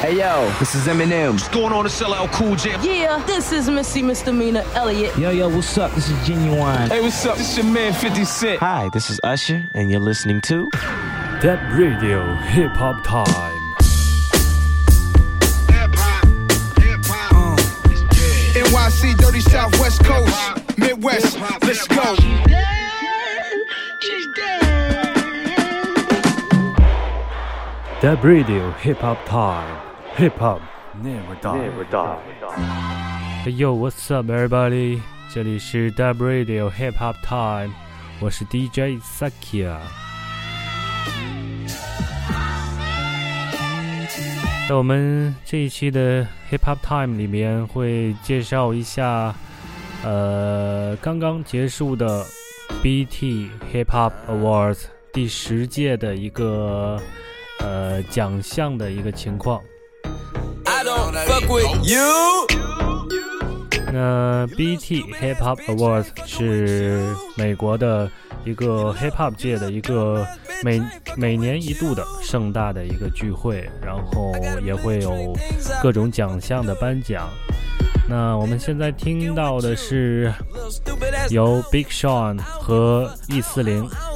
[0.00, 1.32] Hey yo, this is Eminem.
[1.32, 1.84] What's going on?
[1.84, 2.70] It's LL Cool J.
[2.82, 5.18] Yeah, this is Missy Misdemeanor Elliott.
[5.18, 5.92] Yo, yo, what's up?
[5.92, 6.86] This is Ginuwine.
[6.86, 7.36] Hey, what's up?
[7.36, 8.60] This your man 50 Cent.
[8.60, 10.70] Hi, this is Usher, and you're listening to
[11.42, 13.28] Dab Radio Hip Hop Time.
[17.28, 17.56] Uh.
[18.54, 22.14] NYC, Dirty Southwest Coast, Midwest, let's go.
[28.00, 29.87] Dab Radio Hip Hop Time.
[30.18, 30.60] Hip Hop
[31.00, 31.58] never die.
[31.58, 32.18] Never Die。
[33.44, 35.00] Hey yo, what's up, everybody？
[35.32, 37.72] 这里是 Dub Radio Hip Hop Time，
[38.18, 39.78] 我是 DJ Sakia。
[44.68, 49.32] 在我们这一期的 Hip Hop Time 里面，会介绍一下，
[50.02, 52.26] 呃，刚刚结束的
[52.82, 57.00] BT Hip Hop Awards 第十届的一个
[57.60, 59.62] 呃奖项的一个情况。
[60.64, 62.46] I don't fuck with you.
[63.90, 67.02] 那 BT Hip Hop Awards 是
[67.36, 68.10] 美国的
[68.44, 70.26] 一个 Hip Hop 界的一个
[70.62, 70.82] 每
[71.16, 75.34] 每年一度的盛大的一个聚会，然后也会有
[75.82, 77.28] 各种奖项的颁奖。
[78.06, 80.32] 那我们现在听到的是
[81.30, 83.88] 由 Big Sean 和 E 四零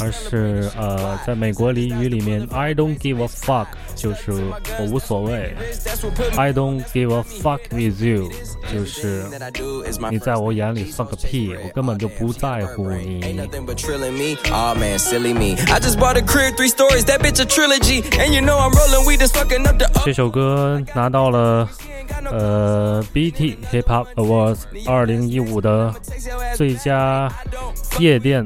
[0.00, 0.70] 而是
[1.26, 4.32] 在美国俚语里面，I don't give a fuck 就是
[4.78, 5.54] 我无所谓
[6.36, 8.30] ，I don't give a fuck with you
[8.72, 9.24] 就是
[10.10, 13.20] 你在我眼里放个屁，我根本就不在乎你。
[20.04, 21.68] 这首歌拿到了
[22.30, 25.94] 呃 BT Hip Hop Awards 2015的
[26.54, 27.30] 最佳
[27.98, 28.45] 夜店。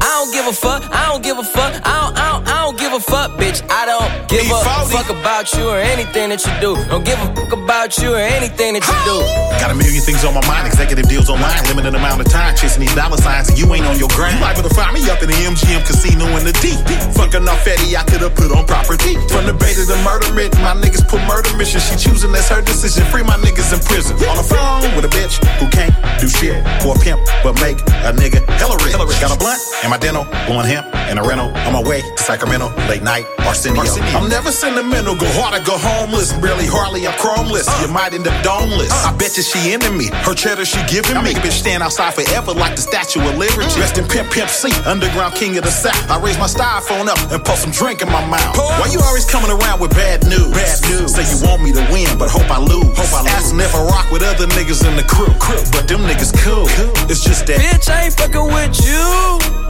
[0.00, 2.56] I don't give a fuck, I don't give a fuck, I don't, I don't, I
[2.64, 3.64] don't give a fuck, bitch.
[3.70, 4.58] I don't give a
[4.92, 6.76] fuck about you or anything that you do.
[6.88, 9.18] Don't give a fuck about you or anything that you do.
[9.56, 12.84] Got a million things on my mind, executive deals online, limited amount of time, chasing
[12.84, 14.36] these dollar signs, and you ain't on your grind.
[14.36, 16.80] You liable to find me up in the MGM casino in the deep.
[17.16, 19.16] Fucking off Eddie, I could've put on property.
[19.32, 21.80] From the bay to the murder writ, my niggas put murder mission.
[21.80, 23.04] She choosing, that's her decision.
[23.08, 24.18] Free my niggas in prison.
[24.28, 27.78] On the phone with a bitch who can't do shit for a pimp, but make
[28.04, 28.92] a nigga hella rich.
[29.20, 31.54] Got a blunt in my dental, blowing hemp in a rental.
[31.64, 33.86] On my way to Sacramento, late night, Arsenio.
[34.18, 36.34] I'm never sentimental, go hard or go homeless.
[36.42, 37.70] Barely, hardly, I'm chromeless.
[37.70, 37.86] Uh.
[37.86, 38.90] You might end up domeless.
[38.90, 39.14] Uh.
[39.14, 40.10] I bet you she into me.
[40.26, 41.18] Her cheddar she giving me.
[41.18, 43.62] I Make a bitch stand outside forever like the Statue of Liberty.
[43.62, 43.80] Mm.
[43.80, 45.94] Rest in Pimp Pimp C, underground king of the South.
[46.10, 48.58] I raise my styrofoam up and pour some drink in my mouth.
[48.58, 50.50] Why you always coming around with bad news?
[50.50, 51.14] Bad news.
[51.14, 52.90] Say you want me to win, but hope I lose.
[52.98, 53.38] Hope I lose.
[53.38, 55.30] Asking if I rock with other niggas in the crew.
[55.38, 55.62] crew.
[55.70, 56.66] But them niggas cool.
[57.06, 57.62] It's just that.
[57.62, 59.65] Bitch, I ain't fucking with you.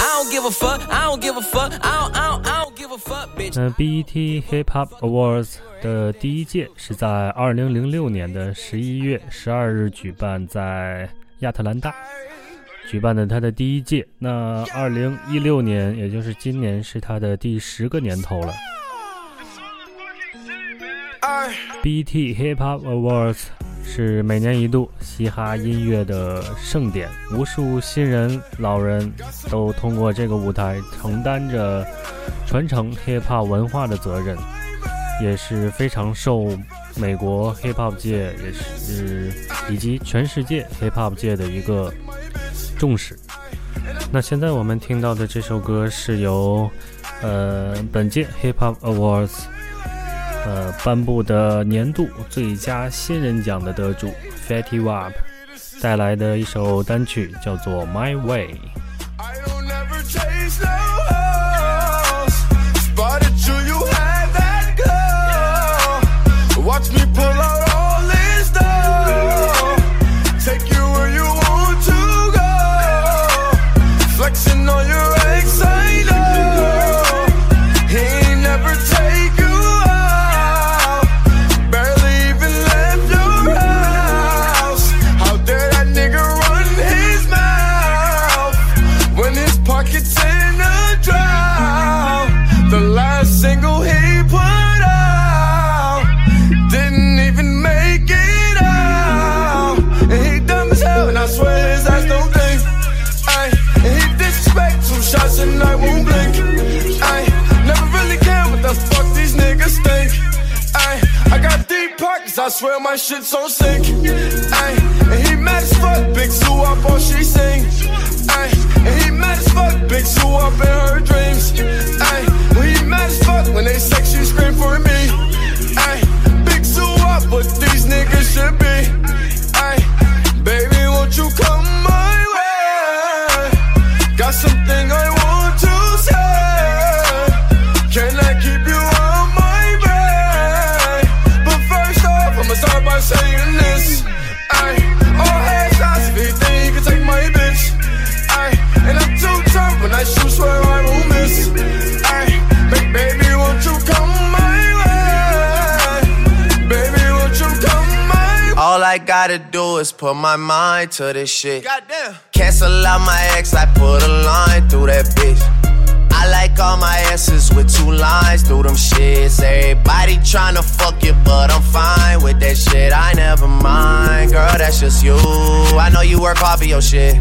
[0.00, 2.64] I don't give a fuck, I don't give a fuck, I don't, I don't, I
[2.64, 3.54] don't give a fuck, bitch.
[3.56, 11.08] 那 BET Hip Hop Awards 的第一届是在二零零六年的十一月十二日举办在
[11.40, 11.94] 亚特兰大，
[12.88, 14.06] 举办的它的第一届。
[14.18, 18.52] 那二零一六年，也就是今年，是它的第十个年头了。
[21.82, 23.44] BET Hip Hop Awards
[23.90, 29.10] 是每年一度嘻哈音乐的盛典，无数新人、老人
[29.50, 31.86] 都通过这个舞台承担着
[32.46, 34.36] 传承 hip hop 文化的责任。
[35.20, 36.56] 也是非常受
[36.94, 39.32] 美国 hip hop 界也是
[39.68, 41.92] 以及全世界 hip hop 界的一个
[42.78, 43.18] 重视。
[44.12, 46.70] 那现在我们听到的这首歌是由
[47.20, 49.46] 呃本届 hip hop awards
[50.46, 54.10] 呃颁布的年度最佳新人奖的得主
[54.48, 55.12] Fatty Wap
[55.82, 58.54] 带来的一首单曲，叫做《My Way》。
[112.90, 113.82] My shit so sick.
[114.50, 114.74] Ay,
[115.12, 117.66] and he mad as fuck, big Sue up all she sing.
[118.30, 118.50] Ay,
[118.86, 121.97] and he mad as fuck, big Sue up in her dreams.
[159.78, 161.64] Do is put my mind to this shit.
[161.64, 162.16] Goddamn.
[162.32, 165.40] Cancel out my ex, I put a line through that bitch.
[166.10, 169.40] I like all my asses with two lines through them shits.
[169.40, 172.92] Everybody tryna fuck you, but I'm fine with that shit.
[172.92, 175.14] I never mind, girl, that's just you.
[175.14, 177.16] I know you work hard for your shit.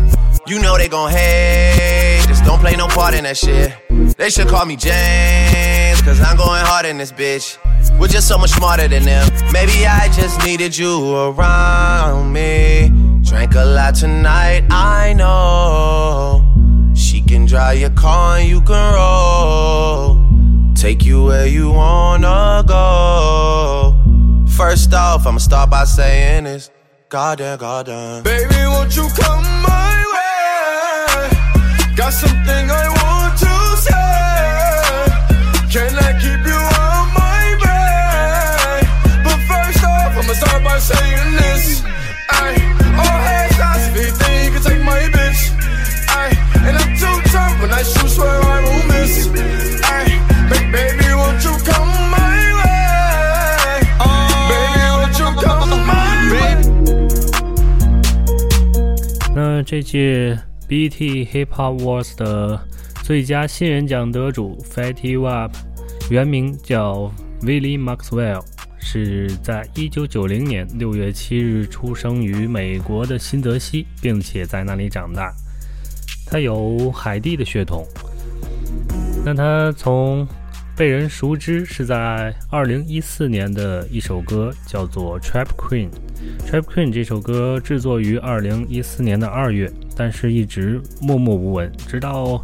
[0.47, 3.73] You know they gon' hate, just don't play no part in that shit.
[4.17, 7.57] They should call me James, cause I'm going hard in this bitch.
[7.99, 9.27] We're just so much smarter than them.
[9.51, 12.91] Maybe I just needed you around me.
[13.23, 16.43] Drank a lot tonight, I know.
[16.95, 20.23] She can drive your car and you can roll.
[20.75, 23.95] Take you where you wanna go.
[24.55, 26.69] First off, I'ma start by saying this.
[27.09, 28.23] Goddamn, goddamn.
[28.23, 31.95] Baby, won't you come my way?
[31.95, 32.96] Got something I want
[59.67, 62.57] 这届 BT Hip Hop Awards 的
[63.03, 65.51] 最佳新人奖得主 Fatty Wap，
[66.09, 67.11] 原名叫
[67.41, 68.41] Willie Maxwell，
[68.79, 75.35] 是在1990年6月7日出生于美国的新泽西，并且在那里长大。
[76.27, 77.85] 他有海地的血统。
[79.25, 80.25] 那他从
[80.77, 85.89] 被人熟知是在2014年的一首歌，叫做《Trap Queen》。
[86.45, 92.43] 《Trap Queen》这首歌制作于2014年的二月，但是一直默默无闻，直到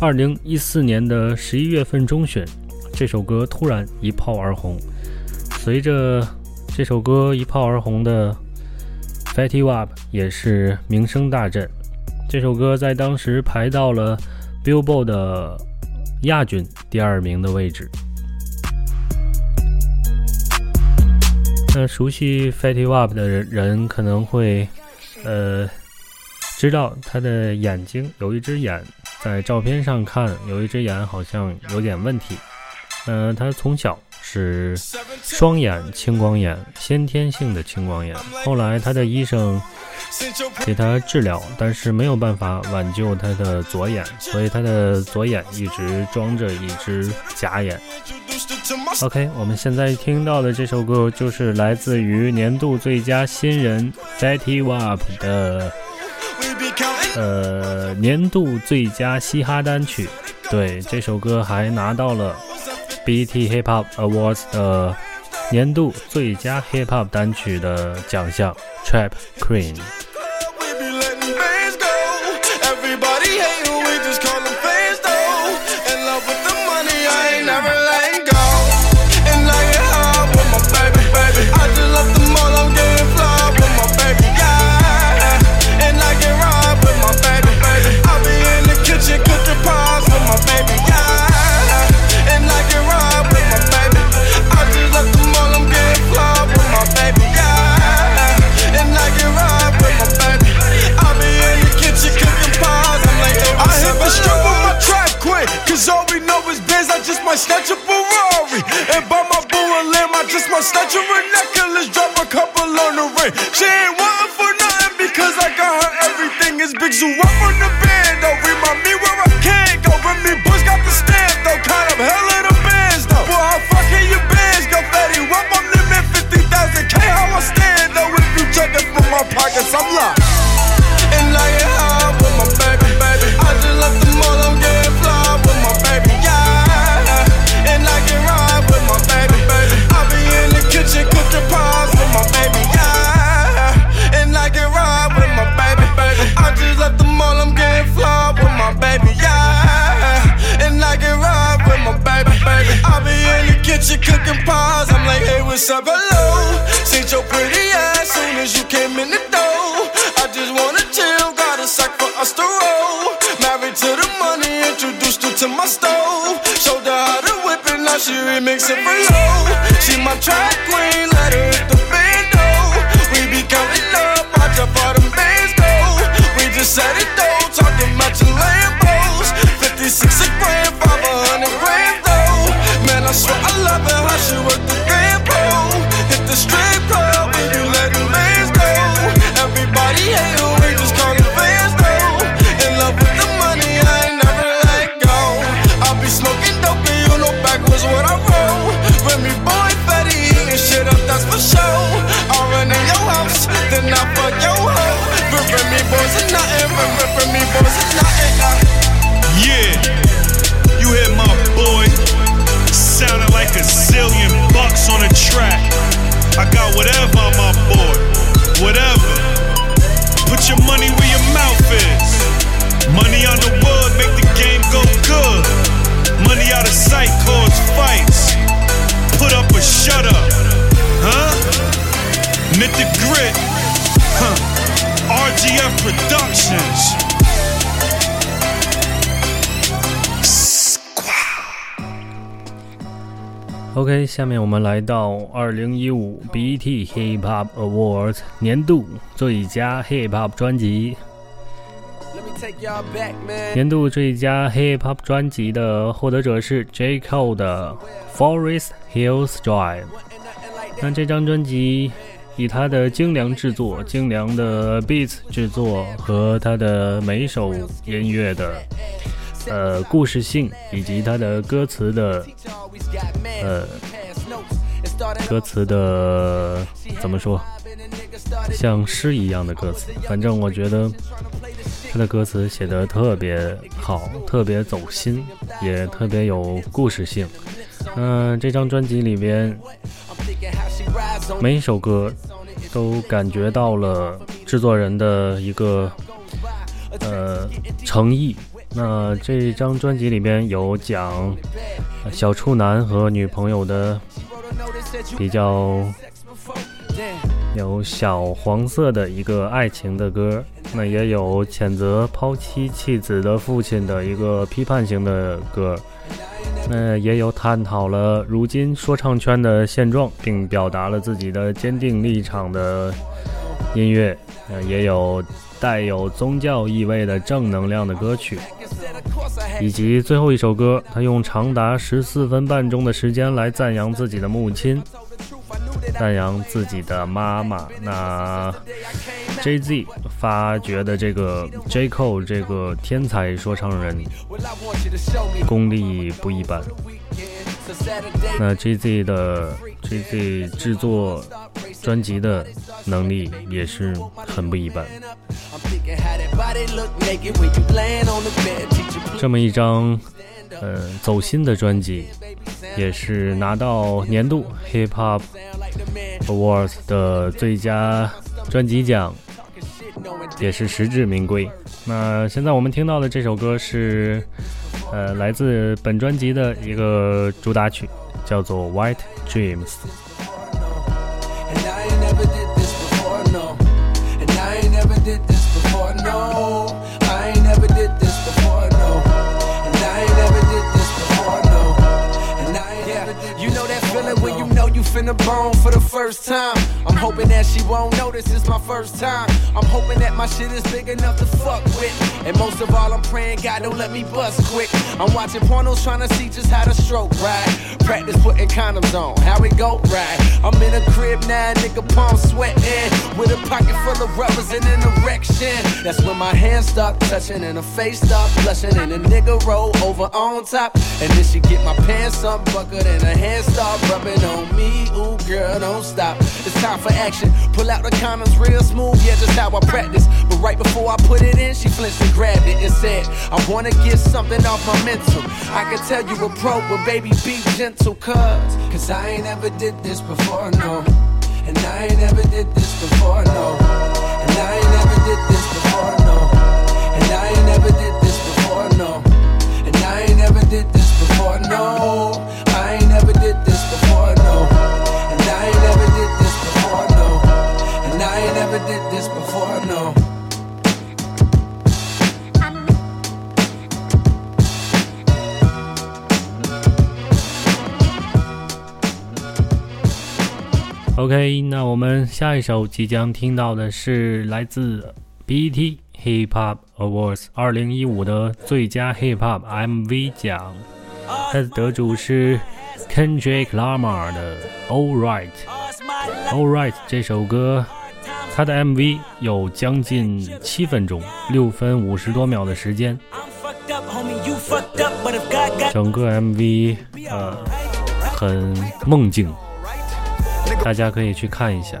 [0.00, 2.44] 2014年的11月份中旬，
[2.92, 4.76] 这首歌突然一炮而红。
[5.58, 6.26] 随着
[6.68, 8.34] 这首歌一炮而红的
[9.34, 11.68] Fatty Wap 也是名声大振。
[12.28, 14.16] 这首歌在当时排到了
[14.64, 15.58] Billboard 的
[16.22, 17.90] 亚军第二名的位置。
[21.72, 24.66] 那熟悉 Fatty Wap 的人人可能会，
[25.24, 25.70] 呃，
[26.58, 28.84] 知道他的眼睛有一只眼，
[29.22, 32.36] 在照片上看有一只眼好像有点问题。
[33.06, 34.76] 呃，他从小是
[35.22, 38.16] 双眼青光眼，先天性的青光眼。
[38.44, 39.60] 后来他的医生
[40.64, 47.80] 给他治疗，但是没有办法挽救他的左眼，所以他的左眼一直装着一只假眼。
[49.02, 55.72] OK，我们现在听到的这首歌就是来自于年度最佳新人 Fatty Wap 的
[57.16, 60.08] 呃年度最佳嘻哈单曲。
[60.50, 62.36] 对，这首歌还拿到了
[63.04, 64.96] BT Hip Hop Awards 的
[65.50, 69.76] 年度最佳 Hip Hop 单曲的奖项 Trap Queen。
[113.54, 116.60] She ain't wantin' for nothing because I got her everything.
[116.60, 117.89] It's big zoo up on the band,
[244.10, 250.96] 下面我们来到二零一五 BET Hip Hop Awards 年度最佳 Hip Hop 专辑。
[253.54, 257.72] 年度最佳 Hip Hop 专辑的获得者是 J Cole 的
[258.18, 259.82] 《Forest Hills Drive》。
[260.82, 261.92] 那这张专辑
[262.36, 268.54] 以他的精良制作、精良的 beats 制作和他的每一首音乐的
[269.48, 272.26] 呃故事性，以及他的歌词的
[273.42, 273.64] 呃
[275.28, 276.66] 歌词的
[277.00, 277.40] 怎么说，
[278.52, 279.92] 像诗一样的歌词。
[280.06, 280.90] 反正我觉得
[281.92, 285.24] 他的歌词写得特别好，特别走心，
[285.62, 287.26] 也特别有故事性。
[287.96, 289.58] 嗯、这张专辑里边
[291.40, 292.12] 每一首歌
[292.72, 295.90] 都感觉到了制作人的一个
[297.00, 297.48] 呃
[297.84, 298.36] 诚意。
[298.72, 301.36] 那这张专辑里边有讲
[302.12, 304.00] 小处男和女朋友的
[305.16, 305.84] 比较
[307.56, 315.76] 有小黄色的一个爱情的歌，那也有谴责抛妻弃子的父亲的一个批判性的歌，
[316.68, 322.92] 那也有探讨了如今说唱圈的现状，并表达了自己的坚定立场的
[323.74, 324.16] 音乐，
[324.48, 325.22] 呃，也有
[325.60, 328.38] 带有宗教意味的正能量的歌曲，
[329.60, 334.82] 以及最后一首歌，他用长达十四分半钟的时间来赞扬自己的母亲，
[335.98, 337.68] 赞扬自己的妈妈。
[337.82, 338.52] 那
[339.42, 339.86] J Z
[340.18, 343.96] 发掘的这个 J Cole 这个天才说唱人，
[345.46, 346.62] 功力不一般。
[348.38, 351.24] 那 J Z 的 J Z 制作
[351.82, 352.46] 专辑的
[352.84, 354.86] 能力也是很不一般。
[359.18, 359.98] 这么一张
[360.60, 362.06] 呃走心的专辑，
[362.76, 365.22] 也是拿到年度 Hip Hop
[366.26, 368.10] Awards 的最佳
[368.48, 369.14] 专辑奖，
[370.38, 371.48] 也是实至名归。
[371.86, 374.22] 那现在我们听到的这首歌是，
[374.92, 377.88] 呃，来自本专辑的一个主打曲，
[378.24, 379.66] 叫做《White Dreams》。
[395.10, 396.56] Finna bone for the first time.
[396.86, 399.28] I'm hoping that she won't notice it's my first time.
[399.56, 402.26] I'm hoping that my shit is big enough to fuck with.
[402.26, 404.68] And most of all, I'm praying God don't let me bust quick.
[405.00, 407.59] I'm watching pornos trying to see just how to stroke ride.
[407.90, 410.44] Practice putting condoms on, how it go right.
[410.44, 413.18] I'm in a crib now, nigga, palm sweating.
[413.18, 415.58] With a pocket full of rubbers and an erection.
[415.82, 418.78] That's when my hands start touching and her face start blushing.
[418.78, 420.76] And a nigga roll over on top.
[421.02, 425.16] And then she get my pants unbuckled and her hands start rubbing on me ooh,
[425.26, 426.16] girl, don't stop.
[426.20, 427.32] It's time for action.
[427.52, 430.06] Pull out the condoms real smooth, yeah, just how I practice.
[430.28, 433.44] But right before I put it in, she flinched and grabbed it and said, I
[433.48, 435.22] wanna get something off my mental.
[435.50, 438.56] I can tell you a pro, but baby, be gentle, cuz.
[438.72, 440.84] Cause I ain't ever did this before, no.
[441.46, 443.56] And I ain't ever did this before, no.
[444.22, 446.18] And I ain't ever did this before, no.
[446.96, 449.02] And I ain't ever did this before, no.
[449.66, 452.29] And I ain't ever did this before, no.
[471.00, 474.94] OK，那我们下一首即将听到的是来自
[475.26, 480.54] BET Hip Hop Awards 二零一五的最佳 Hip Hop MV 奖，
[481.32, 482.38] 它的得主是
[482.90, 484.36] Kendrick Lamar 的
[484.68, 485.30] All Right。
[486.32, 487.64] All Right 这首歌。
[488.36, 492.98] 它的 MV 有将近七分钟，六分五十多秒的时间。
[495.72, 496.76] 整个 MV
[497.08, 497.38] 呃
[498.14, 498.54] 很
[498.86, 499.34] 梦境，
[500.62, 501.80] 大家可以去看一下。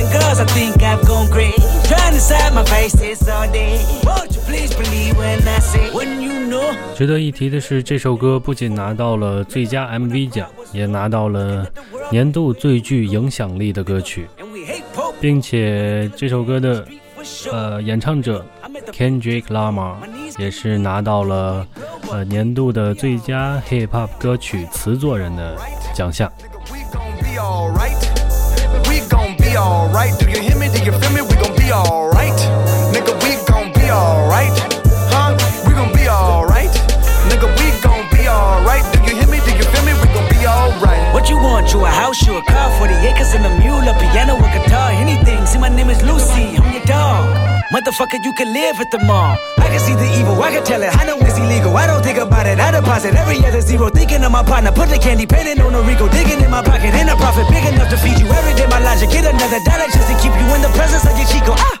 [0.41, 0.97] Boys and girls, I think I
[6.95, 11.67] 值得一提的是，这首歌不仅拿到了最佳 MV 奖，也拿到了
[12.11, 14.27] 年度最具影响力的歌曲，
[15.19, 16.85] 并且这首歌的
[17.51, 18.45] 呃演唱者
[18.91, 19.95] Kendrick Lamar
[20.37, 21.67] 也是拿到了
[22.09, 25.55] 呃年度的最佳 Hip Hop 歌曲词作人的
[25.93, 26.31] 奖项。
[29.61, 30.17] Alright.
[30.19, 30.67] Do you hear me?
[30.69, 31.21] Do you feel me?
[31.21, 32.39] We gon' be alright.
[32.93, 34.57] Nigga, we gon' be alright.
[35.13, 35.37] Huh?
[35.65, 36.73] We gon' be alright.
[37.29, 38.85] Nigga, we gon' be alright.
[38.93, 39.37] Do you hear me?
[39.45, 39.93] Do you feel me?
[40.01, 41.13] We gon' be alright.
[41.13, 41.71] What you want?
[41.73, 44.40] You a house, you a car, 40 acres and a mule, a piano,
[47.81, 49.35] Motherfucker, you can live at the mall.
[49.57, 50.95] I can see the evil, I can tell it.
[50.95, 51.75] I know it's illegal.
[51.75, 52.59] I don't think about it.
[52.59, 53.89] I deposit every other zero.
[53.89, 56.07] Thinking of my partner, put the candy painting on a Rico.
[56.07, 58.67] Digging in my pocket, in a profit big enough to feed you every day.
[58.67, 61.57] My logic, get another dollar just to keep you in the presence of your Chico.
[61.57, 61.80] Ah!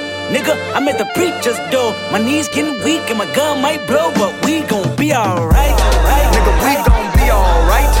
[0.31, 1.91] Nigga, I'm at the preacher's door.
[2.11, 5.75] My knees getting weak and my gun might blow, but we gon' be alright.
[6.33, 8.00] Nigga, we gon' be alright.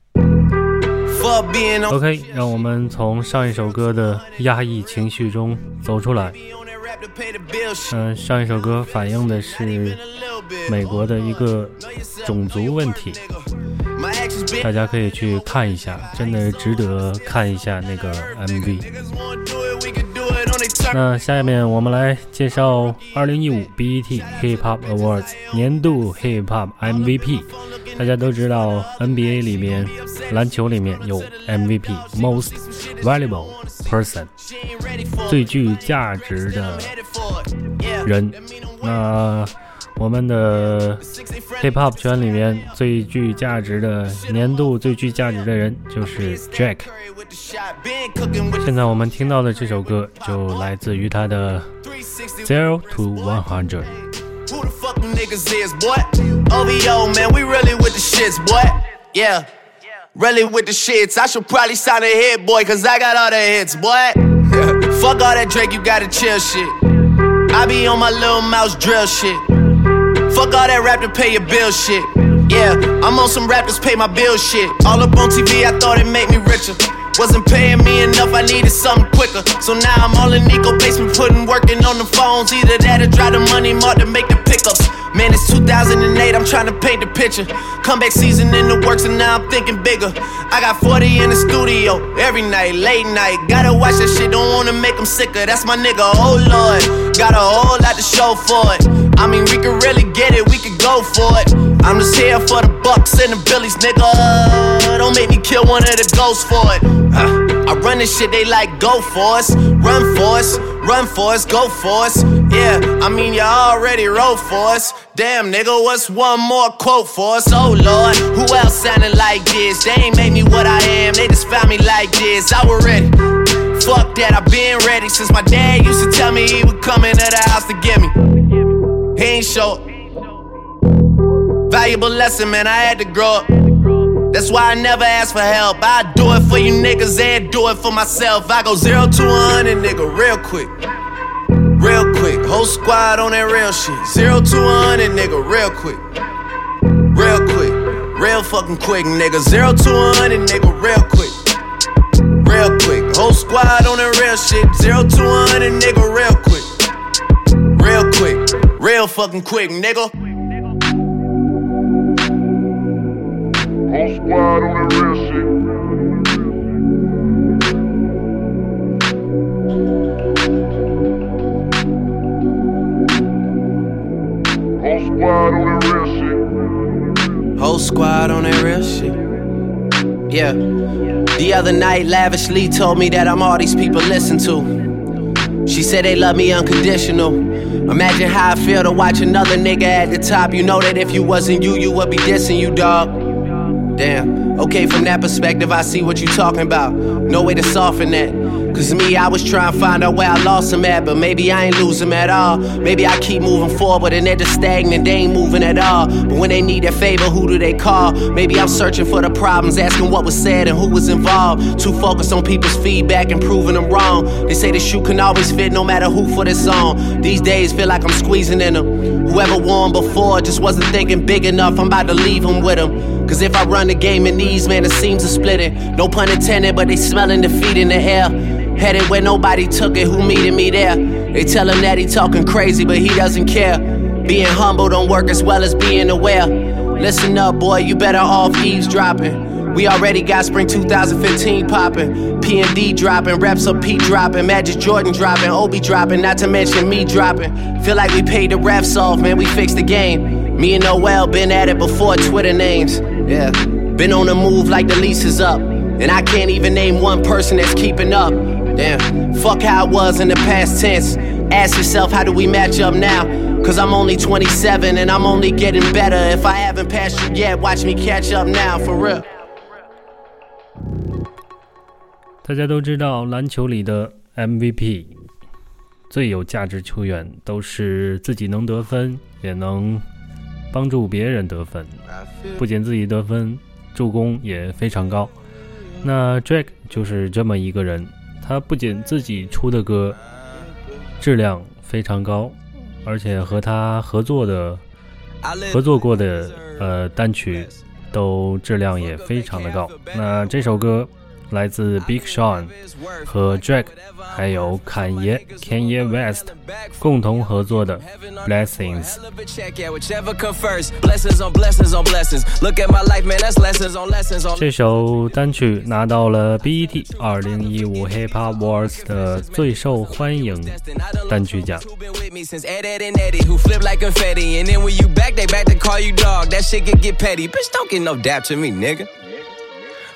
[1.23, 6.33] OK，让我们从上一首歌的压抑情绪中走出来。
[7.93, 9.97] 嗯，上一首歌反映的是
[10.69, 11.69] 美国的一个
[12.25, 13.11] 种族问题，
[14.63, 18.11] 大家可以去看一下，真的值得看一下那个
[18.47, 18.79] MV。
[20.93, 27.43] 那下面我们来介绍二零一五 BET Hip Hop Awards 年度 Hip Hop MVP。
[27.97, 29.87] 大家都知道 NBA 里面
[30.31, 32.53] 篮球里面有 MVP Most
[33.03, 33.47] Valuable
[33.83, 34.25] Person
[35.29, 36.79] 最具价值的
[38.05, 38.31] 人。
[38.81, 39.45] 那
[40.00, 40.98] 我们的
[41.62, 46.78] hip hop 圈里面最具价值的年度最具价值的人就是 Jack。
[48.64, 51.62] 现在我们听到的这首歌就来自于他的
[52.44, 55.96] Zero to One Hundred。Who the fuck them niggas is, boy?
[56.52, 58.62] OVO, man, we really with the shits, boy.
[59.12, 59.44] Yeah.
[60.14, 61.18] Really with the shits.
[61.18, 64.12] I should probably sign a hit, boy, cause I got all the hits, boy.
[65.00, 66.68] fuck all that Drake, you gotta chill shit.
[67.52, 69.36] I be on my little mouse drill shit.
[70.41, 72.01] Fuck all that rap to pay your bill shit.
[72.49, 72.73] Yeah,
[73.05, 74.65] I'm on some rappers pay my bill shit.
[74.89, 76.73] All up on TV, I thought it made me richer.
[77.21, 79.45] Wasn't paying me enough, I needed something quicker.
[79.61, 82.49] So now I'm all in Nico basement, putting working on the phones.
[82.49, 84.81] Either that or drive the money mark to make the pickups.
[85.13, 87.45] Man, it's 2008, I'm trying to paint the picture.
[87.85, 90.09] Comeback season in the works, and now I'm thinking bigger.
[90.49, 93.37] I got 40 in the studio every night, late night.
[93.45, 95.45] Gotta watch that shit, don't wanna make them sicker.
[95.45, 97.13] That's my nigga, oh lord.
[97.13, 99.11] Got a whole lot to show for it.
[99.21, 100.00] I mean, we could really
[101.03, 101.53] for it.
[101.83, 104.97] I'm just here for the bucks and the billies, nigga.
[104.97, 106.83] Don't make me kill one of the ghosts for it.
[107.13, 111.33] Uh, I run this shit, they like go for us, run for us, run for
[111.33, 112.23] us, go for us.
[112.51, 114.93] Yeah, I mean, you already wrote for us.
[115.15, 117.47] Damn, nigga, what's one more quote for us?
[117.51, 119.83] Oh lord, who else sounding like this?
[119.83, 122.51] They ain't made me what I am, they just found me like this.
[122.53, 123.09] I was ready.
[123.81, 127.03] Fuck that, I've been ready since my dad used to tell me he would come
[127.03, 128.09] into the house to get me.
[129.17, 129.90] He ain't show.
[131.71, 133.47] Valuable lesson, man, I had to grow up.
[134.33, 135.77] That's why I never ask for help.
[135.81, 138.51] I do it for you niggas and do it for myself.
[138.51, 140.67] I go zero to one hundred, nigga, real quick.
[141.81, 142.45] Real quick.
[142.45, 143.97] Whole squad on that real shit.
[144.07, 145.99] Zero to one hundred, nigga, real quick.
[147.15, 148.19] Real quick.
[148.19, 149.39] Real fucking quick, nigga.
[149.39, 151.31] Zero to one hundred, nigga, real quick.
[152.47, 153.15] Real quick.
[153.15, 154.67] Whole squad on that real shit.
[154.75, 156.67] Zero to one hundred, nigga, real quick.
[157.79, 158.37] Real quick.
[158.81, 160.30] Real fucking quick, nigga.
[163.91, 165.43] Whole squad on that real shit.
[174.79, 177.59] Whole squad on that real shit.
[177.59, 179.13] Whole squad on that real shit.
[180.31, 180.53] Yeah.
[181.37, 185.67] The other night, Lavish D told me that I'm all these people listen to.
[185.67, 187.35] She said they love me unconditional.
[187.91, 190.53] Imagine how I feel to watch another nigga at the top.
[190.53, 193.20] You know that if you wasn't you, you would be dissing you, dog.
[194.01, 194.59] Damn.
[194.59, 196.91] Okay, from that perspective, I see what you talking about.
[196.91, 198.33] No way to soften that.
[198.73, 201.51] Cause me, I was trying to find out where I lost him at, but maybe
[201.51, 202.57] I ain't lose him at all.
[202.57, 206.07] Maybe I keep moving forward and they're just stagnant, they ain't moving at all.
[206.07, 208.13] But when they need a favor, who do they call?
[208.31, 211.79] Maybe I'm searching for the problems, asking what was said and who was involved.
[211.79, 214.25] Too focused on people's feedback and proving them wrong.
[214.47, 217.21] They say the shoe can always fit no matter who for this song.
[217.21, 219.10] These days feel like I'm squeezing in them.
[219.31, 223.25] Whoever won before just wasn't thinking big enough, I'm about to leave them with them.
[223.29, 225.71] Cause if I run the game in these, man, it seems to split it.
[225.95, 228.29] No pun intended, but they smelling defeat in the air.
[228.77, 230.97] Headed where nobody took it, who meeting me there?
[230.97, 233.79] They tell him that he talking crazy, but he doesn't care.
[234.27, 236.45] Being humble don't work as well as being aware.
[236.45, 239.73] Listen up, boy, you better off eavesdropping.
[239.75, 241.69] We already got spring 2015
[242.51, 242.75] popping.
[242.75, 247.05] P&D dropping, raps up P dropping, Majid Jordan dropping, Obi dropping, not to mention me
[247.05, 247.81] dropping.
[247.83, 250.57] Feel like we paid the refs off, man, we fixed the game.
[250.57, 252.99] Me and Noel been at it before Twitter names.
[252.99, 253.51] Yeah,
[253.95, 255.59] been on the move like the lease is up.
[255.61, 258.31] And I can't even name one person that's keeping up.
[258.31, 261.15] Damn, fuck how I was in the past tense.
[261.53, 263.25] Ask yourself, how do we match up now?
[263.63, 266.15] Cause I'm only 27 and I'm only getting better.
[266.15, 269.23] If I haven't passed you yet, watch me catch up now, for real.
[272.51, 275.05] 大家都知道，篮球里的 MVP
[276.09, 279.97] 最有价值球员都是自己能得分，也能
[280.69, 281.87] 帮助别人得分，
[282.57, 283.57] 不仅自己得分，
[283.95, 285.29] 助攻也非常高。
[286.03, 288.05] 那 Drake 就是这么一个人，
[288.45, 290.13] 他不仅自己出的歌
[291.21, 292.51] 质量非常高，
[293.05, 294.77] 而且和他合作的
[295.71, 297.65] 合作过的呃单曲
[298.11, 299.89] 都质量也非常的高。
[300.17, 301.07] 那这首歌。
[301.50, 302.66] 来自 Big Sean
[303.24, 303.86] 和 Drake，
[304.34, 306.46] 还有侃爷 Kanye West
[306.98, 308.00] 共同合作的
[308.48, 309.16] Blessings。
[314.58, 320.60] 这首单曲拿到了 BET 二零一五 Hip Hop Awards 的最受欢迎
[321.30, 321.80] 单曲奖。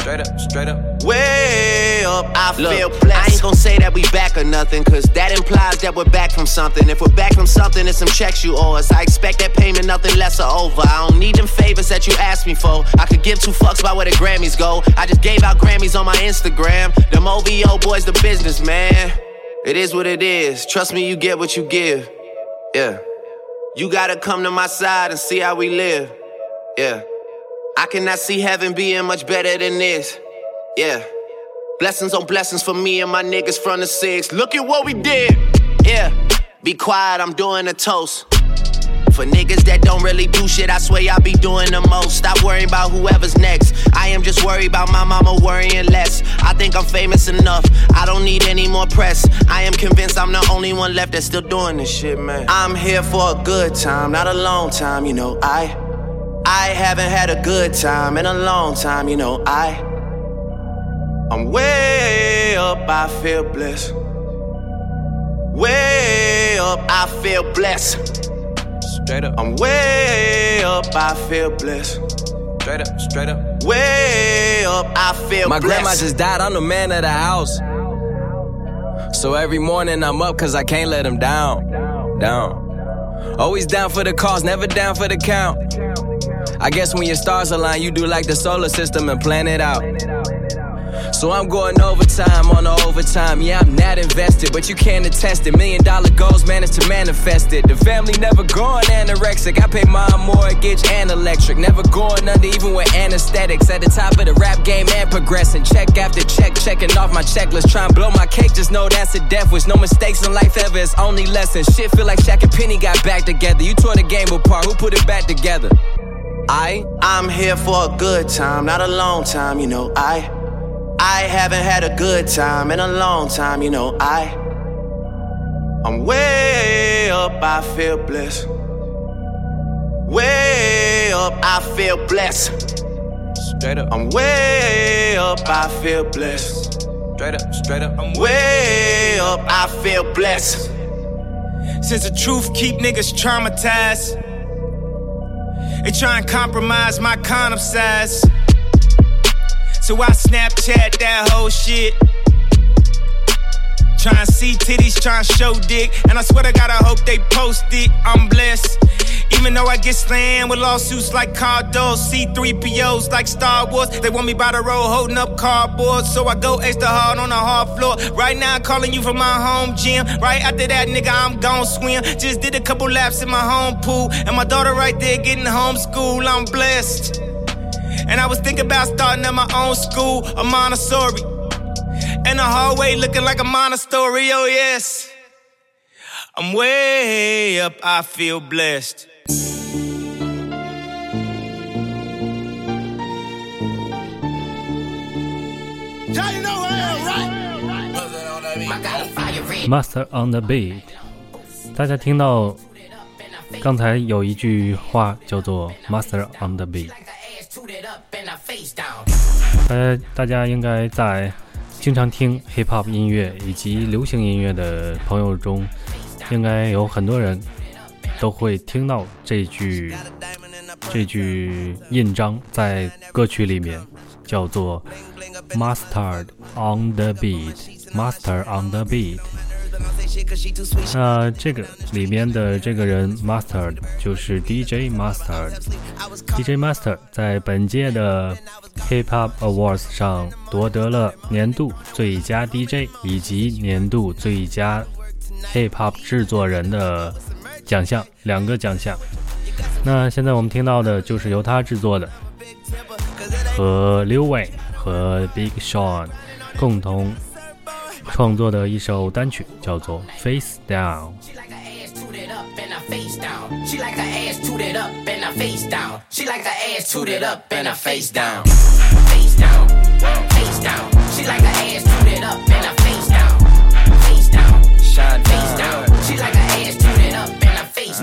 [0.00, 1.02] Straight up, straight up.
[1.02, 3.28] Way up, I Look, feel blessed.
[3.28, 6.32] I ain't gon' say that we back or nothing, cause that implies that we're back
[6.32, 6.88] from something.
[6.88, 8.90] If we're back from something, it's some checks you owe us.
[8.90, 10.82] I expect that payment, nothing less or over.
[10.82, 12.84] I don't need them favors that you asked me for.
[12.98, 14.82] I could give two fucks about where the Grammys go.
[14.96, 16.94] I just gave out Grammys on my Instagram.
[17.10, 19.12] Them OVO boys, the business, man.
[19.66, 20.64] It is what it is.
[20.64, 22.08] Trust me, you get what you give.
[22.74, 22.98] Yeah.
[23.76, 26.10] You gotta come to my side and see how we live.
[26.78, 27.02] Yeah.
[27.78, 30.18] I cannot see heaven being much better than this.
[30.76, 31.00] Yeah.
[31.78, 34.32] Blessings on blessings for me and my niggas from the six.
[34.32, 35.38] Look at what we did.
[35.84, 36.10] Yeah.
[36.64, 38.26] Be quiet, I'm doing a toast.
[39.12, 42.16] For niggas that don't really do shit, I swear I be doing the most.
[42.16, 43.76] Stop worrying about whoever's next.
[43.94, 46.24] I am just worried about my mama worrying less.
[46.40, 47.64] I think I'm famous enough.
[47.94, 49.24] I don't need any more press.
[49.48, 52.46] I am convinced I'm the only one left that's still doing this shit, man.
[52.48, 55.38] I'm here for a good time, not a long time, you know.
[55.44, 55.87] I
[56.50, 59.42] I haven't had a good time in a long time, you know.
[59.44, 59.78] I,
[61.30, 63.92] I'm way up, I feel blessed.
[65.52, 68.30] Way up, I feel blessed.
[68.82, 69.34] Straight up.
[69.36, 72.00] I'm way up, I feel blessed.
[72.62, 73.62] Straight up, straight up.
[73.64, 75.48] Way up, I feel blessed.
[75.50, 75.82] My blessed.
[75.82, 77.58] grandma just died, I'm the man of the house.
[79.20, 82.18] So every morning I'm up cause I can't let him down.
[82.20, 82.64] Down.
[83.38, 85.74] Always down for the cause, never down for the count.
[86.60, 89.60] I guess when your stars align, you do like the solar system and plan it
[89.60, 89.82] out.
[91.14, 93.40] So I'm going overtime on the overtime.
[93.40, 95.56] Yeah, I'm not invested, but you can't attest it.
[95.56, 97.66] Million dollar goals managed to manifest it.
[97.66, 99.62] The family never going anorexic.
[99.62, 101.58] I pay my mortgage and electric.
[101.58, 103.70] Never going under, even with anesthetics.
[103.70, 105.64] At the top of the rap game and progressing.
[105.64, 107.70] Check after check, checking off my checklist.
[107.70, 109.66] Try and blow my cake, just know that's a death wish.
[109.66, 111.66] No mistakes in life ever, it's only lessons.
[111.74, 113.62] Shit feel like Shaq and Penny got back together.
[113.62, 115.70] You tore the game apart, who put it back together?
[116.48, 119.92] I, I'm here for a good time, not a long time, you know.
[119.94, 120.30] I,
[120.98, 123.96] I haven't had a good time in a long time, you know.
[124.00, 124.34] I,
[125.84, 128.48] I'm way up, I feel blessed.
[130.08, 132.78] Way up, I feel blessed.
[133.36, 133.92] Straight up.
[133.92, 136.82] I'm way up, I feel blessed.
[137.16, 137.98] Straight up, straight up.
[137.98, 140.70] I'm way up, I feel blessed.
[141.82, 144.27] Since the truth keep niggas traumatized.
[145.84, 148.20] They try and compromise my condom size.
[149.82, 151.94] So I Snapchat that whole shit.
[153.98, 155.90] Trying to see titties, trying to show dick.
[156.08, 157.90] And I swear to God, I hope they post it.
[158.04, 158.78] I'm blessed.
[159.32, 163.90] Even though I get slammed with lawsuits like Cardos, C3POs like Star Wars.
[164.00, 166.06] They want me by the road holding up cardboard.
[166.06, 167.96] So I go extra hard on the hard floor.
[168.14, 170.06] Right now, I'm calling you from my home gym.
[170.20, 172.02] Right after that, nigga, I'm gon' swim.
[172.04, 174.10] Just did a couple laps in my home pool.
[174.12, 176.24] And my daughter right there getting homeschooled.
[176.24, 177.20] I'm blessed.
[178.08, 181.37] And I was thinking about starting at my own school, a Montessori.
[182.30, 185.08] In the hallway looking like a monastery, oh yes.
[186.36, 189.06] I'm way up, I feel blessed.
[199.66, 200.82] Master on the beat，
[201.74, 202.54] 大家听到
[203.62, 206.90] 刚才有一句话叫做 Master on the beat，
[209.66, 211.32] 大家大家应该在
[211.88, 215.66] 经常听 hip hop 音乐以及流行音乐的朋友中，
[216.30, 217.40] 应该有很多人
[218.20, 219.94] 都会听到这句
[220.92, 223.80] 这句印章在歌曲里面
[224.22, 224.84] 叫做
[225.54, 229.18] Master on the beat，Master on the beat。
[230.94, 238.36] 那这个里面的这个人 Master 就是 DJ Master，DJ Master 在本届的
[238.88, 244.84] Hip Hop Awards 上夺得了年度最佳 DJ 以及年度最佳
[245.52, 247.14] Hip Hop 制作人的
[247.64, 248.96] 奖项，两个奖项。
[249.84, 252.08] 那现在我们听到的就是由他制作的，
[253.56, 256.08] 和 Lil Wayne 和 Big Sean
[256.58, 257.12] 共同。
[258.12, 261.12] 创作的一首单曲叫做《Face Down》。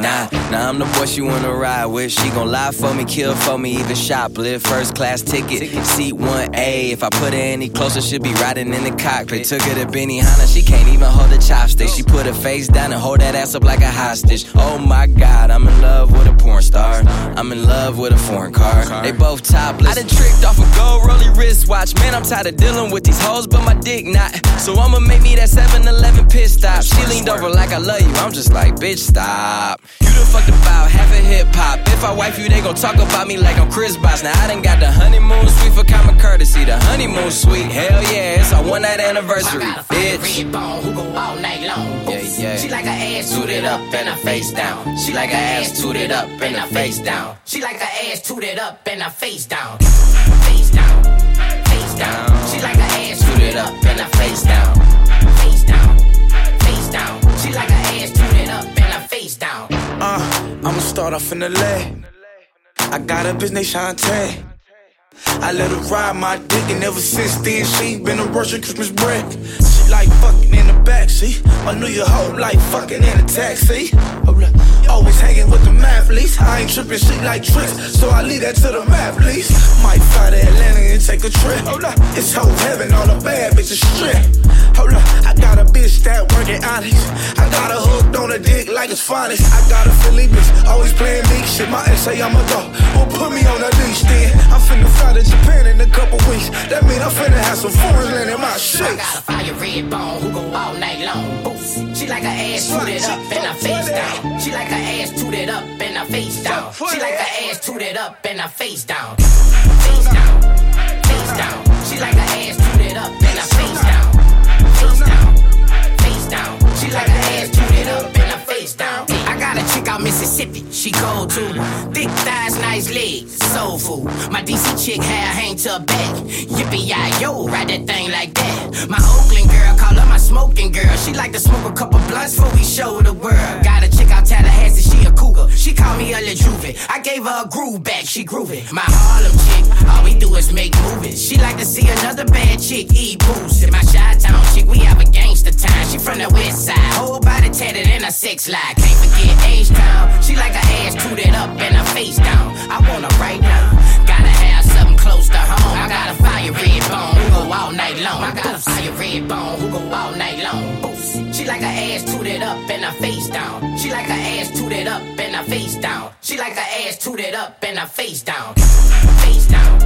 [0.05, 2.11] Nah, nah, I'm the boy she wanna ride with.
[2.11, 4.61] She gon' lie for me, kill for me, even shoplift.
[4.67, 6.91] First class ticket, seat 1A.
[6.91, 9.45] If I put her any closer, she'll be riding in the cockpit.
[9.45, 11.89] Took her to Benihana, she can't even hold a chopstick.
[11.95, 14.45] She put her face down and hold that ass up like a hostage.
[14.53, 17.01] Oh my god, I'm in love with a porn star.
[17.35, 19.01] I'm in love with a foreign car.
[19.01, 19.89] They both topless.
[19.89, 21.95] I done tricked off a gold rolly wristwatch.
[21.95, 24.45] Man, I'm tired of dealing with these hoes, but my dick not.
[24.59, 26.83] So I'ma make me that 7 Eleven pit stop.
[26.83, 28.13] She leaned over like I love you.
[28.17, 29.81] I'm just like, bitch, stop.
[30.01, 31.79] You done fucked about half a hip hop.
[31.87, 34.23] If I wife you, they gon' talk about me like I'm Chris Bosh.
[34.23, 36.65] Now I done got the honeymoon suite for common courtesy.
[36.65, 40.83] The honeymoon suite, hell yeah, it's our one night anniversary, I got a bitch.
[40.83, 42.09] who go all night long.
[42.09, 42.57] Yeah, yeah.
[42.57, 44.97] She like her ass tooted up and her face down.
[44.97, 47.37] She like her ass tooted up and her face down.
[47.45, 49.79] She like her ass tooted up and her face down.
[49.79, 51.03] Face down.
[51.65, 52.47] Face down.
[52.49, 54.75] She like her ass tooted up and her face down.
[55.37, 55.99] Face down.
[56.59, 57.21] Face down.
[57.39, 58.34] She like her ass tooted up and her
[59.07, 59.67] face down.
[59.71, 62.05] Uh, I'ma start off in the leg.
[62.79, 64.43] I got a business Shantae.
[65.27, 68.91] I let her ride my dick, and ever since then, she been a Russian Christmas
[68.91, 69.25] break.
[69.31, 71.45] She like fucking in the backseat.
[71.65, 73.91] I knew your hoe like fucking in a taxi.
[74.95, 76.39] Always hanging with the mathletes.
[76.39, 79.51] I ain't tripping shit like tricks, so I leave that to the mathletes.
[79.83, 81.59] Might fly to Atlanta and take a trip.
[81.67, 81.99] Hold up.
[82.15, 84.15] It's whole heaven, all the bad bitches strip.
[84.79, 85.03] Hold up.
[85.27, 87.03] I got a bitch that working honest.
[87.35, 89.43] I got a hooked on a dick like it's finest.
[89.51, 91.67] I got a Philly bitch, always playing big shit.
[91.67, 92.71] My ex say I'm a dog.
[92.95, 94.31] Well, put me on a leash then.
[94.47, 96.47] I'm finna fly to Japan in a couple weeks.
[96.71, 98.87] That mean I'm finna have some foreign land in my shit.
[98.87, 101.43] I got a fire red bone who go all night long.
[101.43, 101.94] Boost.
[102.05, 104.39] She like her ass tooted up and her face down.
[104.39, 106.71] She like her ass tooted up and her face down.
[106.71, 109.17] She like her ass tooted up and her face down.
[109.17, 110.41] Face down.
[111.01, 111.65] Face down.
[111.89, 114.13] She like her ass tooted up and her face down.
[114.75, 115.97] Face down.
[115.97, 116.59] Face down.
[116.77, 117.24] She like her
[120.35, 120.71] Mississippi.
[120.71, 121.47] She cold too.
[121.93, 124.05] Thick thighs, nice legs, soul food.
[124.31, 126.15] My DC chick hair hang to her back.
[126.25, 128.89] Yippee yi yo, ride that thing like that.
[128.89, 130.95] My Oakland girl call her my smoking girl.
[130.97, 133.63] She like to smoke a couple blunts before we show the world.
[133.63, 135.49] Got a chick out Tallahassee, she a cougar.
[135.51, 136.75] She call me a Juve.
[136.89, 138.69] I gave her a groove back, she groovy.
[138.73, 141.21] My Harlem chick, all we do is make movies.
[141.25, 143.71] She like to see another bad chick eat pussy.
[143.71, 145.87] My Chi Town chick, we have a gangster time.
[145.87, 147.21] She from the west side, whole
[147.55, 148.75] tatted in a six line.
[148.75, 150.21] Can't forget H Town.
[150.21, 152.51] She like her ass tooted up and her face down.
[152.69, 153.71] I her right now.
[154.05, 155.77] Gotta have something close to home.
[155.79, 158.19] I got a fire red bone who go all night long.
[158.23, 160.93] I got a fire red bone who go all night long.
[161.33, 163.77] She like her ass tooted up and her face down.
[163.77, 166.11] She like her ass tooted up and her face down.
[166.21, 168.53] She like her ass tooted up and her face down.
[169.23, 169.79] Face down.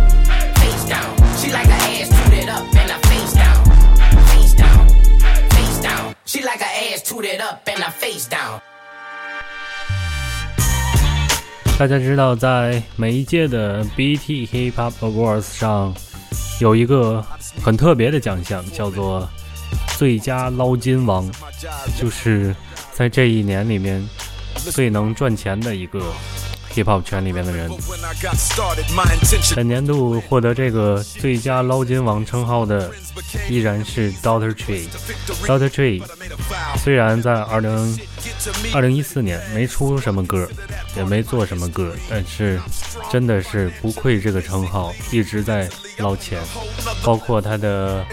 [0.61, 1.11] Face down.
[1.37, 3.08] She like her ass tooted up and her
[6.31, 8.59] She like her ass tooted up and her face down.
[11.79, 15.91] 大家知道，在每一届的 BT Hip Hop Awards 上，
[16.59, 17.25] 有一个
[17.63, 19.27] 很特别的奖项，叫做
[19.97, 21.27] 最佳捞金王，
[21.97, 22.55] 就是
[22.93, 24.07] 在这一年里面
[24.53, 25.99] 最能赚钱的一个
[26.73, 27.69] hip hop 圈里面的人。
[29.55, 32.91] 本年度获得这个最佳捞金王称号的
[33.49, 34.87] 依然是 Doctor Tree。
[35.45, 36.03] Doctor Tree
[36.77, 37.99] 虽然在二零
[38.73, 40.47] 二零一四年没出什么歌，
[40.95, 42.59] 也没做什么歌，但是
[43.11, 46.39] 真的是不愧这个称号，一直在捞钱。
[47.03, 48.05] 包括他的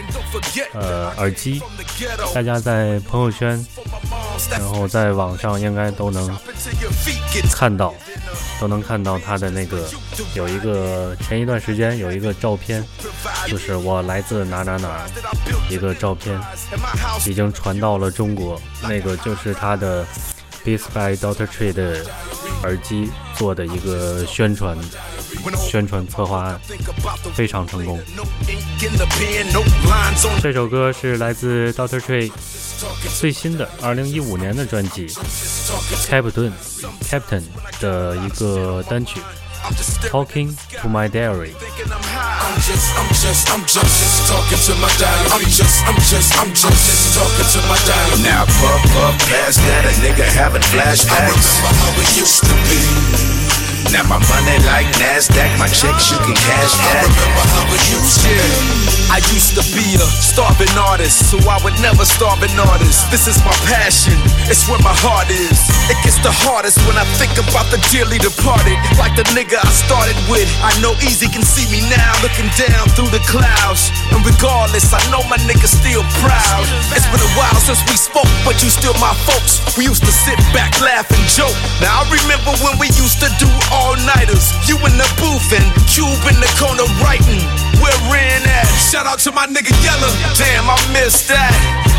[0.72, 1.60] 呃耳机，
[2.34, 3.64] 大家在朋友圈，
[4.50, 6.36] 然后在网上应该都能
[7.52, 7.94] 看到，
[8.60, 9.88] 都能看到他的那个
[10.34, 12.84] 有一个前一段时间有一个照片，
[13.46, 15.06] 就是我来自哪哪哪
[15.68, 16.38] 一个照片，
[17.26, 20.04] 已经传到了中国，那个就是他的。
[20.66, 22.04] Beats by Doctor Tree 的
[22.64, 24.76] 耳机做的一个宣传
[25.56, 26.60] 宣传策划案，
[27.34, 28.00] 非常成功。
[30.42, 32.32] 这首歌是来自 Doctor Tree
[33.18, 35.08] 最新的二零一五年的专辑
[36.08, 36.52] 《Compton
[37.02, 37.42] Compton》
[37.80, 39.20] 的一个单曲
[40.08, 41.52] 《Talking to My Diary》。
[42.56, 42.62] I'm
[47.84, 48.22] diary.
[48.46, 51.10] Puff, puff, past that, a nigga having flashbacks.
[51.10, 53.45] I remember how it used to be.
[53.92, 57.06] Now my money like NASDAQ, my checks you can cash that.
[57.70, 58.96] I used to be.
[59.06, 63.06] I used to be a starving artist, so I would never starve an artist.
[63.14, 64.18] This is my passion,
[64.50, 65.56] it's where my heart is.
[65.86, 68.74] It gets the hardest when I think about the dearly departed.
[68.98, 70.50] Like the nigga I started with.
[70.60, 73.94] I know Eazy can see me now, looking down through the clouds.
[74.10, 76.66] And regardless, I know my nigga still proud.
[76.90, 79.62] It's been a while since we spoke, but you still my folks.
[79.78, 81.54] We used to sit back, laugh, and joke.
[81.78, 84.52] Now I remember when we used to do all-nighters.
[84.68, 87.65] You in the booth and Cube in the corner writing.
[87.82, 88.68] Where Ren at?
[88.90, 90.08] Shout out to my nigga Yella.
[90.36, 91.52] Damn, I missed that.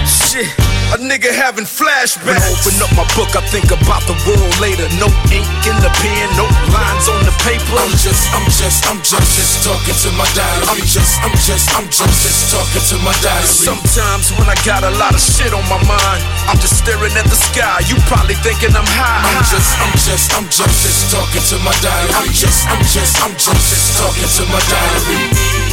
[0.08, 0.48] Shit,
[0.96, 2.24] a nigga having flashbacks.
[2.24, 4.88] When I open up my book, I think about the world later.
[4.96, 7.76] No ink in the pen, no lines on the paper.
[7.76, 10.64] I'm just, I'm just, I'm just, just talking to my diary.
[10.72, 13.52] I'm just, I'm just, I'm just, just talking to my diary.
[13.52, 17.28] Sometimes when I got a lot of shit on my mind, I'm just staring at
[17.28, 17.84] the sky.
[17.92, 19.28] You probably thinking I'm high.
[19.28, 22.16] I'm just, I'm just, I'm just, just talking to my diary.
[22.16, 25.67] I'm just, I'm just, I'm just, just talking to my diary.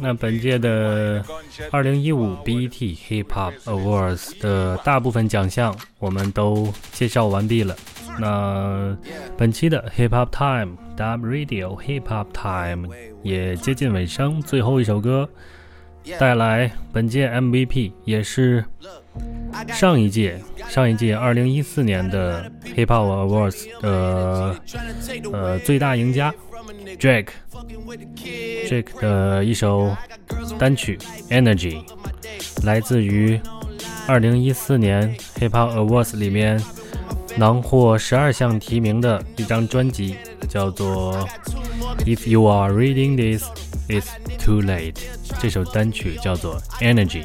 [0.00, 1.22] 那本届的
[1.70, 7.74] 2015 BET Hip Hop Awards 的大部分奖项我们都介绍完毕了。
[8.20, 8.96] 那
[9.36, 12.88] 本期的 Hip Hop Time Dub Radio Hip Hop Time
[13.22, 15.28] 也接近尾声，最后一首歌
[16.18, 18.64] 带来本届 MVP，也是
[19.68, 24.56] 上一届上一届2014年的 Hip Hop Awards 的
[25.32, 26.34] 呃最大赢家。
[26.98, 27.28] Drake
[28.66, 29.96] Drake 的一首
[30.58, 30.98] 单曲
[31.30, 31.82] 《Energy》，
[32.64, 33.40] 来自于
[34.06, 36.60] 2014年 Hip Hop Awards 里面
[37.36, 40.16] 囊获十二项提名的一张专辑，
[40.48, 41.14] 叫做
[42.04, 43.44] 《If You Are Reading This,
[43.88, 44.08] It's
[44.38, 44.92] Too Late》。
[45.40, 47.24] 这首单曲叫做《Energy》。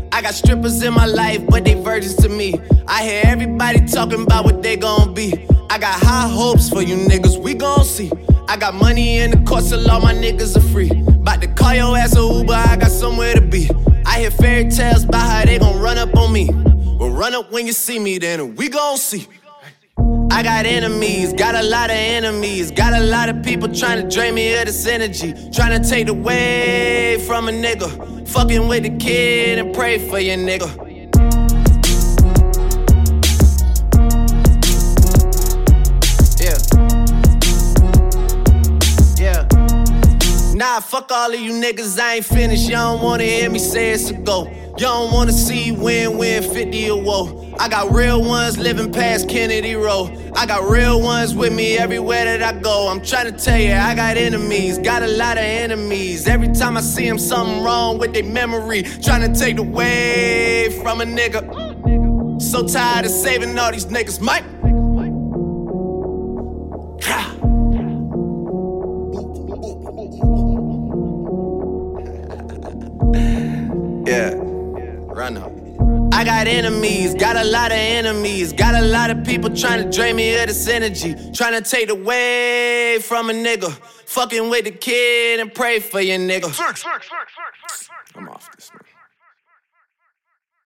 [0.13, 2.53] I got strippers in my life, but they virgins to me.
[2.87, 5.33] I hear everybody talking about what they gon' be.
[5.69, 8.11] I got high hopes for you niggas, we gon' see.
[8.49, 10.89] I got money in the court, so all my niggas are free.
[10.89, 13.69] About to call your ass a Uber, I got somewhere to be.
[14.05, 16.49] I hear fairy tales about how they gon' run up on me.
[16.51, 19.27] Well, run up when you see me, then we gon' see.
[20.31, 24.09] I got enemies, got a lot of enemies, got a lot of people trying to
[24.09, 28.25] drain me of this energy, trying to take away from a nigga.
[28.29, 30.69] Fucking with the kid and pray for your nigga.
[36.39, 36.57] Yeah.
[39.21, 40.55] Yeah.
[40.55, 42.69] Nah, fuck all of you niggas, I ain't finished.
[42.69, 44.45] Y'all don't wanna hear me say it's a go.
[44.77, 47.40] Y'all don't wanna see win win 50 or woe.
[47.59, 50.31] I got real ones living past Kennedy Road.
[50.35, 52.87] I got real ones with me everywhere that I go.
[52.89, 56.27] I'm trying to tell you, I got enemies, got a lot of enemies.
[56.27, 58.83] Every time I see them, something wrong with their memory.
[58.83, 62.41] Trying to take away from a nigga.
[62.41, 64.43] So tired of saving all these niggas, Mike.
[74.03, 75.50] Yeah, run up.
[76.13, 79.89] I got enemies, got a lot of enemies, got a lot of people trying to
[79.89, 83.71] drain me of this energy, trying to take away from a nigga,
[84.05, 86.51] fucking with the kid and pray for your nigga.
[88.15, 88.71] I'm off this.